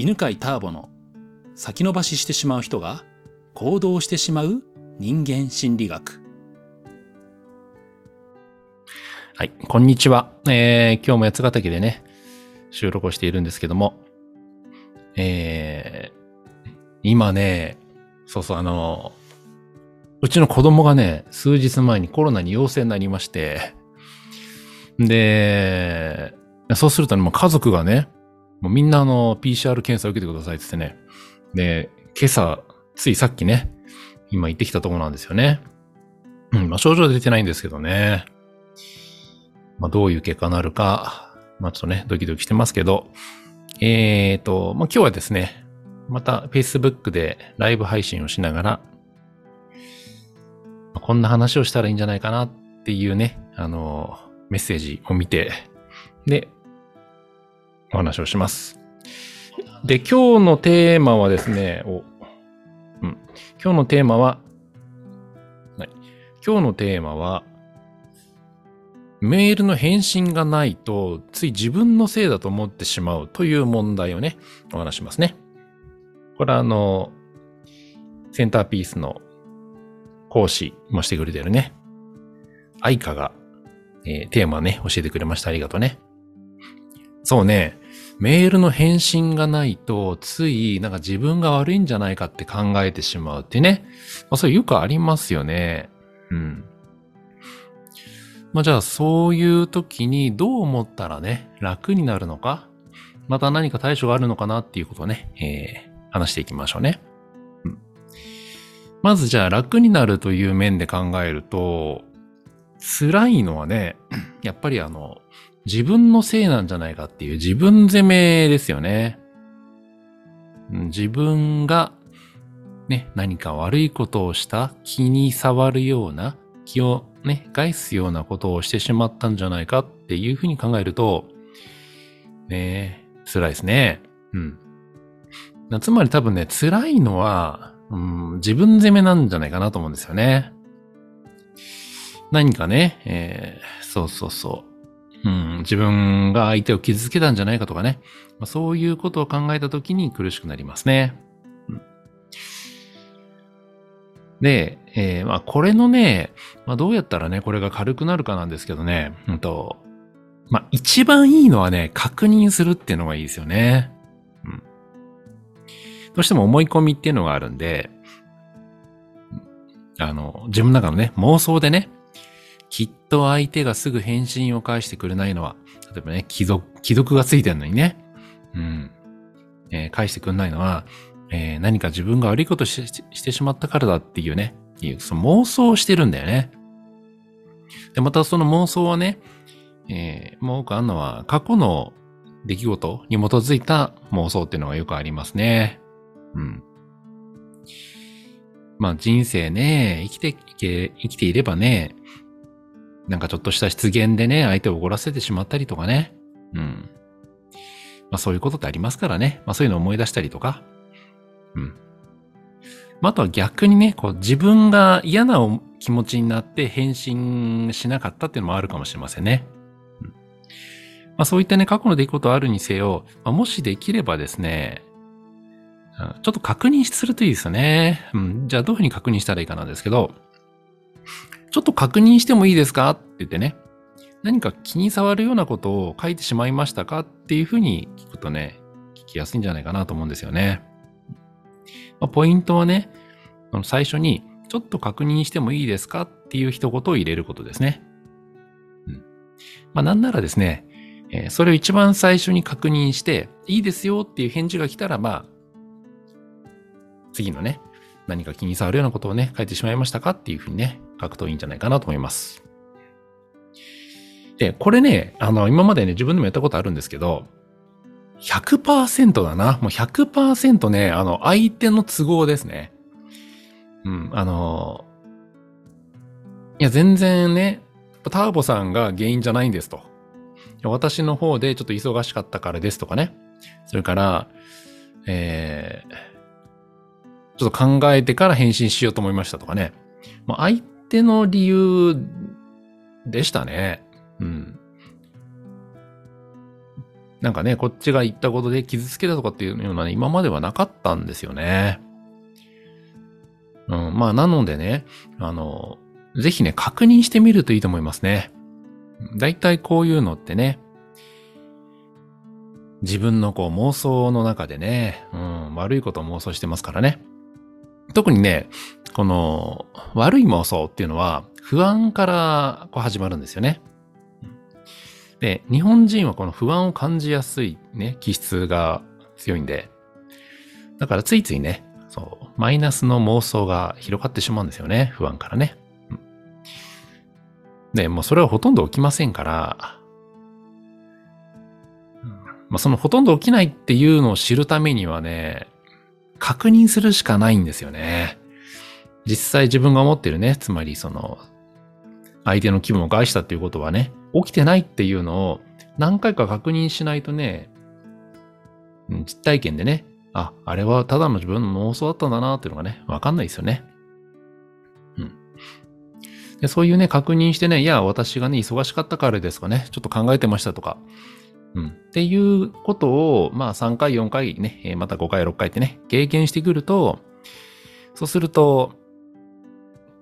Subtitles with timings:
[0.00, 0.88] 犬飼ターボの
[1.54, 3.04] 先延ばししてしまう人が
[3.52, 4.62] 行動してしまう
[4.98, 6.22] 人間心理学。
[9.36, 10.32] はい、こんにちは。
[10.48, 12.02] えー、今日も八ヶ岳でね、
[12.70, 14.00] 収録をしているんですけども、
[15.16, 16.70] えー、
[17.02, 17.76] 今ね、
[18.24, 19.12] そうそう、あの、
[20.22, 23.74] うちの子供がね、数日前にコロナに陽性になりまして、
[24.98, 26.32] で、
[26.74, 28.08] そうするとね、もう家族がね、
[28.60, 30.98] もうみんなあの、PCR 検査を受けてくださいって言ってね。
[31.54, 32.60] で、今朝、
[32.94, 33.72] ついさっきね、
[34.30, 35.60] 今行ってきたとこなんですよね。
[36.52, 38.24] うん、まあ症状出てないんですけどね。
[39.78, 43.08] まあどういう結果になるか、まあちょっとね、ドキドキしてますけど、
[43.80, 45.64] えーと、まあ今日はですね、
[46.08, 48.80] また Facebook でライブ配信をしながら、
[50.94, 52.50] ま、こんな話をしたらいいんじゃないかなっ
[52.84, 54.18] ていうね、あの、
[54.50, 55.52] メッセージを見て、
[56.26, 56.48] で、
[57.92, 58.80] お話をします。
[59.84, 62.02] で、今日のテーマはですね、お、
[63.02, 63.16] うん。
[63.62, 64.40] 今日のテーマは、
[65.78, 65.88] はい。
[66.44, 67.44] 今日のテーマは、
[69.20, 74.38] メールの返信がないと、つい自分のせいだと思ってしまうという問題をね、
[74.72, 75.36] お話しますね。
[76.38, 77.12] これはあの、
[78.32, 79.16] センターピースの
[80.30, 81.74] 講師もしてくれてるね、
[82.80, 83.32] 愛花が、
[84.06, 85.50] えー、テーマね、教えてくれました。
[85.50, 85.98] ありがとうね。
[87.30, 87.78] そうね、
[88.18, 93.84] メールの返信がないと、ついなんか自分が悪いんじゃないかって考えてしまうってね。
[94.22, 95.90] まあ、それよくありますよね。
[96.32, 96.64] うん。
[98.52, 102.68] まあじゃあそういう時にどう思ったらね、楽になるのか、
[103.28, 107.00] また何か対処があるのかなっていうことをね、えー、話していきましょうね。
[107.64, 107.78] うん、
[109.04, 112.02] まずじゃあ楽になるという面で考えると、
[112.80, 113.94] 辛いのはね、
[114.42, 115.18] やっぱりあの、
[115.66, 119.18] 自分のせいなんじゃないかっていう自分責めですよね。
[120.70, 121.92] 自分が
[122.90, 131.26] ね、何か悪いことをした気に触るような、気をね、害すようなことをしてしまったんじゃないかっていうふうに考えると、
[132.48, 134.00] ね、辛いですね。
[134.32, 134.58] うん。
[135.80, 140.52] つまり多分ね、辛いのは、うん、自分責めなんじゃないかなと思うんですよね。
[142.32, 144.69] 何かね、えー、そうそうそう。
[145.24, 148.00] うん、自分が相手を傷つけたんじゃないかとかね。
[148.38, 151.14] まあ、そういうことを考えたときに苦しくなりますね。
[151.68, 151.82] うん、
[154.40, 156.32] で、えー、まあこれのね、
[156.66, 159.76] まあどうやったらね、これが軽くなるかなんですけどね、うんと、
[160.48, 163.92] まあ一番いいのはね、確認するっていうのがいいですよね。
[164.44, 164.62] うん。
[166.14, 167.90] どうしても思い込みっていうのがあるんで、
[169.98, 171.90] あの、自分の中のね、妄想でね、
[172.70, 175.56] きっと相手がすぐ返信を返してくれないのは、
[175.92, 177.98] 例えばね、既読、既読がついてるのにね、
[178.54, 178.90] うん、
[179.70, 180.86] えー、返してくれないのは、
[181.30, 186.50] えー、何か自分が悪いことしてしまったからだっていうね、いうその妄想をしてるんだよね。
[187.94, 189.20] で、またその妄想はね、
[189.88, 191.92] えー、もう多くあるのは過去の
[192.46, 195.80] 出来事に基づいた妄想っていうのがよくありますね。
[196.34, 196.62] うん。
[198.78, 201.94] まあ人生ね、生きていけ、生きていればね、
[203.10, 206.14] なんかちょっとした失言でね、相手を怒らせてしまったりとかね。
[206.54, 206.88] うん。
[208.10, 209.42] まあそういうことってありますからね。
[209.46, 210.62] まあそういうのを思い出したりとか。
[211.56, 211.74] うん。
[213.00, 215.40] まあ、あとは逆にね、こう自分が嫌な
[215.80, 219.44] 気持ちになって返信しなかったっていうのもあるかもしれませんね。
[220.00, 220.14] うん、ま
[221.18, 224.84] あそういったね、過去の出来事あるにせよ、まあ、もしできればですね、
[226.22, 228.08] ちょっと確認するといいですよね。
[228.14, 228.48] うん。
[228.48, 230.12] じゃあどういうふうに確認したらいいかなんですけど、
[231.50, 232.90] ちょっと確認してもいいですか？
[232.90, 233.56] って言ってね、
[234.22, 237.00] 何か気に障るようなことを書いてしまいましたか？
[237.00, 238.60] っていうふうに聞くとね、
[238.94, 240.62] 聞きやすいんじゃないかなと思うんですよね。
[242.00, 242.90] まあ、ポイントはね、
[243.62, 246.02] 最初に、ちょっと確認してもいいですか？
[246.02, 247.82] っていう一言を入れることですね。
[248.86, 249.04] うん。
[249.74, 250.66] まあ、なんならですね、
[251.10, 255.24] えー、それを一番最初に確認して、いいですよっていう返事が来たら、まあ、
[257.12, 257.60] 次のね、
[258.10, 262.44] 何か気に障るようなことをね、書いてしまいましたかっていうふうにね、書くといいんじゃないかなと思います。
[264.38, 267.26] で、これね、あの、今までね、自分でもやったことあるんですけど、
[268.20, 269.58] 100%だな。
[269.62, 272.72] もう100%ね、あの、相手の都合ですね。
[273.84, 274.84] うん、あの、
[276.58, 277.62] いや、全然ね、
[278.10, 279.82] ターボさんが原因じゃないんですと。
[280.62, 283.14] 私の方でちょっと忙しかったからですとかね。
[283.66, 284.28] それから、
[285.06, 286.09] えー、
[287.40, 289.72] ちょっと考えてから返信しようと思いましたとかね。
[290.26, 290.60] もう相
[290.90, 291.96] 手の理由
[293.06, 293.82] でしたね。
[294.20, 294.58] うん。
[297.22, 301.80] なんかね、こっちが言ったことで傷つけたとかっていうようなね、今まではなかったんですよね。
[303.68, 304.84] うん、まあ、なのでね、
[305.18, 305.78] あの、
[306.16, 308.32] ぜひね、確認してみるといいと思いますね。
[309.16, 310.58] だいたいこういうのってね、
[312.82, 317.00] 自分のこう妄想の中でね、うん、悪いことを妄想してますからね。
[317.94, 318.48] 特にね、
[318.94, 323.60] この悪い妄想っていうのは不安からこう始まるんですよね。
[325.20, 328.82] で、日本人はこの不安を感じやすいね、気質が
[329.16, 329.70] 強いんで、
[330.78, 335.58] だからついついね、そう、マイナスの妄想が広がってしまうんですよね、不安からね。
[335.90, 335.98] うん、
[337.74, 339.80] で、もうそれはほとんど起きませんから、
[342.48, 345.48] まあ、そのほとんど起きないっていうのを知るためにはね、
[346.20, 348.18] 確認するしかないんですよね。
[349.06, 351.18] 実際自分が思ってるね、つまりその、
[352.24, 355.40] 相手の気分を害したっていうことはね、起きてないっていうのを
[355.78, 357.50] 何回か確認しないとね、
[358.88, 363.64] 実体験でね、あ、あれはただの自分の妄想だったんだなっていうのがね、わかんないですよね。
[364.98, 365.12] うん。
[366.40, 370.76] でそういうね、確認してね、いや、私がね、忙しかったからですかね、ちょっと考えてましたとか、
[371.54, 371.66] うん。
[371.68, 377.00] っていうことを、まあ3回、4回ね、また5回、6回ってね、経験してくると、
[377.94, 378.78] そうすると、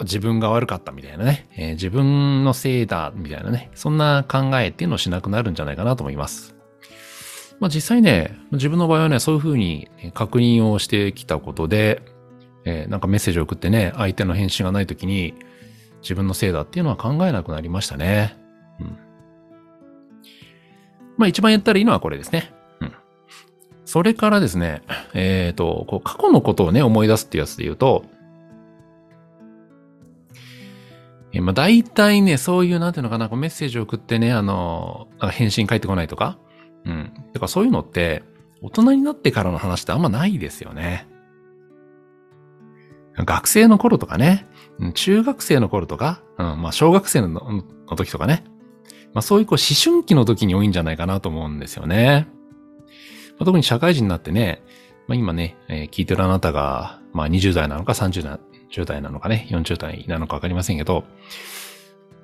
[0.00, 6.54] 自分が悪かったみたいなね、えー、自分のせいだみたいなね、そんな考えっていうのをしなくなるんじゃないかなと思います。
[7.60, 12.02] まあ実際ね、自分の場合はね、そういうふうに確認をしてきたことで、
[12.66, 15.34] えー、なんかメッセージを送ってね、相手の返信がないときに、
[16.02, 18.36] 自分のせいだっていうのは考えなくなりましたね。
[18.80, 18.98] うん。
[21.16, 22.52] まあ一番やったらいいのはこれですね。
[22.80, 22.92] うん。
[23.84, 24.82] それからですね、
[25.14, 28.04] えっ、ー、と、こう過去のことをね、思い出すっていうやつで言うと、
[31.32, 36.38] えまあ大体ね、そういう、なんていうのかな、こうメッセージを送ってね、あの、返信返ってこないとか、
[36.84, 37.12] うん。
[37.32, 38.22] だかそういうのって、
[38.62, 41.06] 大人になってからの話ってあんまないですよね。
[43.16, 44.46] 学生の頃とかね、
[44.94, 47.62] 中学生の頃とか、うん、まあ小学生の
[47.96, 48.44] 時とかね、
[49.16, 52.28] まあそういうこう思春期の時に多いんじゃないかなと思うんですよね。
[53.30, 54.62] まあ、特に社会人になってね、
[55.08, 58.38] まあ今ね、えー、聞いてるあなたが、まあ20代なのか30代
[58.70, 61.04] 10代なのかね、40代なのかわかりませんけど、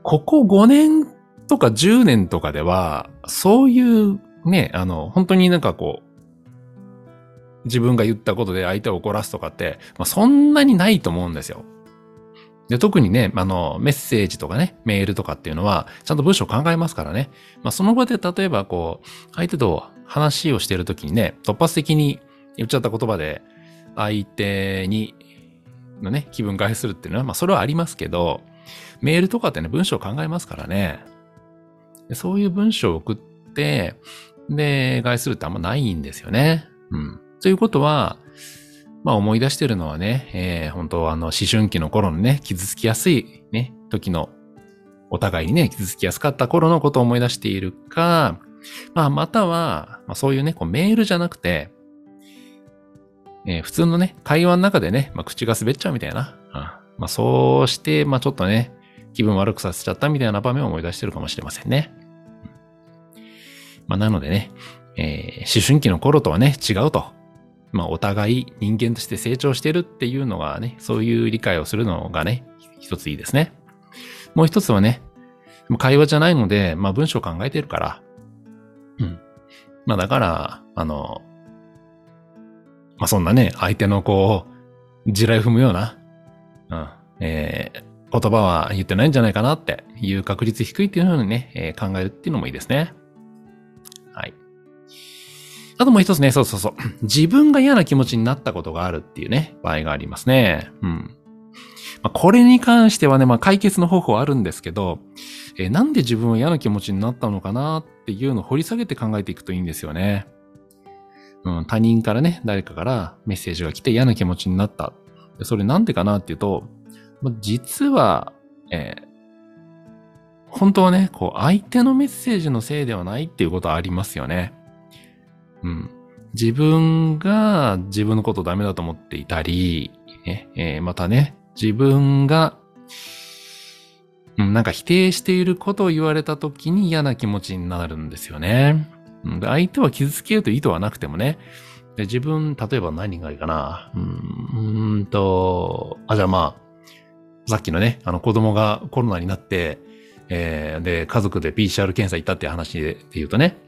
[0.02, 1.06] ここ5年
[1.48, 11.64] とか10年とかでは、そういうね、あの、本当になんかこう、自分が言ったことで相手を怒らすとかって、まあ、そんなにないと思うんですよ。
[12.72, 17.28] で、特にね、あの、メッセージとかね、メールとかっていうのは、ちゃんと文章を考えますからね。
[17.62, 22.18] まあ、その場で例えばこう、相手と話をしているときにね、突発的に
[22.56, 23.42] 言っちゃった言葉で、
[23.94, 25.14] 相手に、
[26.00, 28.40] のね、気分害するっていうのは、まあ、それはありますけど、
[29.02, 31.04] メールとかってね、文章を考えますからね。
[32.14, 33.16] そういう文章を送っ
[33.52, 33.96] て、
[34.48, 36.64] で、害するってあんまないんですよね。
[36.90, 37.20] うん。
[37.42, 38.16] ということは、
[39.04, 44.30] まあ思い出してるのはね、えー、本当あの思春期の頃のね、傷つきやすいね、時の、
[45.10, 48.40] お互いにね、傷つきやすかった頃のことを思い出しているか、
[48.94, 51.70] まあまたは、まあそういうね、こうメールじゃなくて、
[53.46, 56.38] えー、普通のね、会話の中でね、まあ口が滑っちゃうみたいな。
[56.54, 58.72] うん、まあそうして、まあちょっとね、
[59.12, 61.92] 気分悪くさせちゃったみたいな場面を思い出してるかもしれませんね。
[63.88, 64.50] まあなのでね、
[64.96, 67.21] えー、思春期の頃とはね、違うと。
[67.72, 72.44] まあ、お互い人間として成長してるっていうのがね、そういう理解をするのがね、
[72.78, 73.52] 一ついいですね。
[74.34, 75.02] もう一つはね、
[75.78, 78.02] 会話じゃないので、まあ文章考えてるから、
[78.98, 79.18] うん。
[79.86, 81.22] まあだから、あの、
[82.98, 84.46] まあそんなね、相手のこ
[85.06, 85.98] う、地雷踏むような、
[86.70, 86.88] うん、
[87.20, 92.92] えー、言葉は言ってないんじゃないかなっていう確率低いっていうのをね、えー、考えるっていうのもいいですね。
[95.82, 96.74] あともう一つね、そうそうそう。
[97.02, 100.70] 自分が嫌な気持ちになったことがあるっていうね、場合がありますね。
[100.80, 101.16] うん。
[102.02, 105.00] まあ、これに関してはね、まあ解決の方法はあるんですけど、
[105.58, 110.28] えー、なんで自分は嫌な気持ちになったのかなっていうのを掘り下げて考えていくといいんですよね。
[111.44, 114.92] うん、他人からね、誰かからメッセージが来て嫌な気持ちになった。
[115.42, 116.68] それなんでかなっていうと、
[117.22, 118.32] まあ、実は、
[118.70, 119.02] えー、
[120.46, 124.52] 本当はね、こう、相手のメッセージのせいではないっていうことはありますよね。
[125.62, 125.90] うん。
[126.34, 129.90] 自分が自分のことダメだと思っていたり、
[130.24, 132.56] ねえー、またね、自分が、
[134.38, 138.90] うん、なんか否定していることを言われた時に嫌な気持ちになるんですよね。
[139.24, 141.38] うん、で相手は傷つけると意図はなくてもね、
[141.96, 143.92] で自分、例えば何がいいかな。
[143.94, 146.62] うん、うんと、あ、じゃあまあ、
[147.46, 149.78] さっきのね、あの子供がコロナになって、
[150.34, 153.58] えー、で、家族で PCR 検査行ったっていう話で言うとね、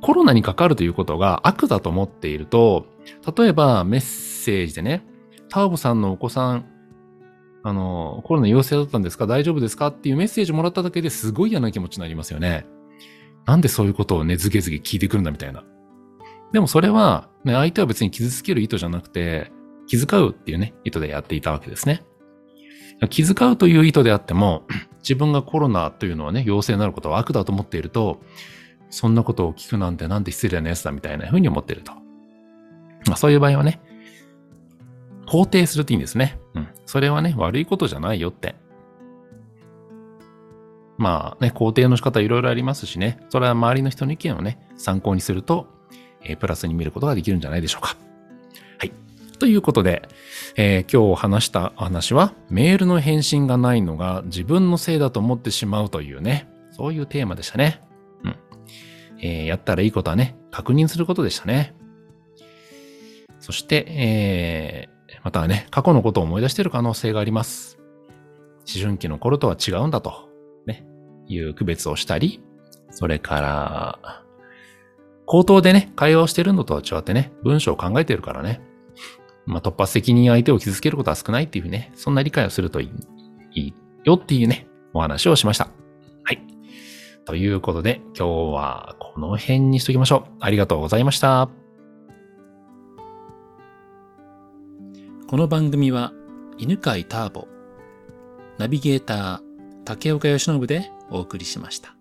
[0.00, 2.86] コロナにかかるということが悪だと思っていると、
[3.36, 5.04] 例えばメッセージでね、
[5.50, 6.64] タオブさんのお子さん、
[7.62, 9.26] あの、コロナ陽性だったんですか？
[9.26, 9.88] 大丈夫ですか？
[9.88, 12.64] っていうメッセージもらっただけですごい嫌な気持ちになりますよね。
[13.44, 15.62] なんでそういうことをね、ずけずけ聞いてくるんだみたいな。
[16.52, 19.52] でもそれは、ね、相手は別に傷つける意図じゃなくて、
[19.86, 22.02] 気遣うっていうね、意図でやっていたわけですね。
[23.08, 24.64] 気遣うという意図であっても、
[25.02, 28.20] 自分がコロナというのはね、陽性になることは悪だと思っていると、
[28.90, 31.92] そんなことを聞くなんてなんて失礼なやつだみたいな風に思ってると。
[33.06, 33.80] まあそういう場合はね、
[35.26, 36.38] 肯定するといいんですね。
[36.54, 36.68] うん。
[36.86, 38.54] それはね、悪いことじゃないよって。
[40.96, 45.66] まあね、肯定の仕方いろいろありますしね、それは周りの人の意見をね、参考にすると、
[46.22, 47.96] えー、プラスに見ることができるんじゃないでしょうか。
[49.38, 50.08] ということで、
[50.56, 57.80] えー、今日話した話は、メールの返信がないのが自分のせいだと思ってしまうというね、そういうテーマでしたね。
[58.24, 58.36] うん。
[59.20, 61.74] えー、やったらいいことはね、確認することでしたね。
[63.40, 67.78] そして、えー、またね、過去のことを思い出している可能性があります。
[68.72, 70.30] 思春期の頃とは違うんだと、
[70.66, 70.86] ね、
[71.26, 72.40] いう区別をしたり、
[72.90, 74.24] それから、
[75.26, 78.60] 口頭でね、会話をしてるのとは違ってね、文章を考えてるからね。
[79.46, 82.90] まあ、突発的に相手を傷つけることは少ないっていうね、そんな理解をするといい
[83.54, 83.74] いい
[84.04, 85.68] よっていうね、お話をしました。
[86.24, 86.42] はい。
[87.24, 90.32] ということで、今日はこの辺にしときましょう。
[90.40, 91.48] ありがとうございました。
[95.26, 96.12] この番組は、
[96.58, 97.48] 犬飼ターボ、
[98.58, 99.40] ナビゲーター、
[99.84, 101.93] 竹岡由伸でお送りしました。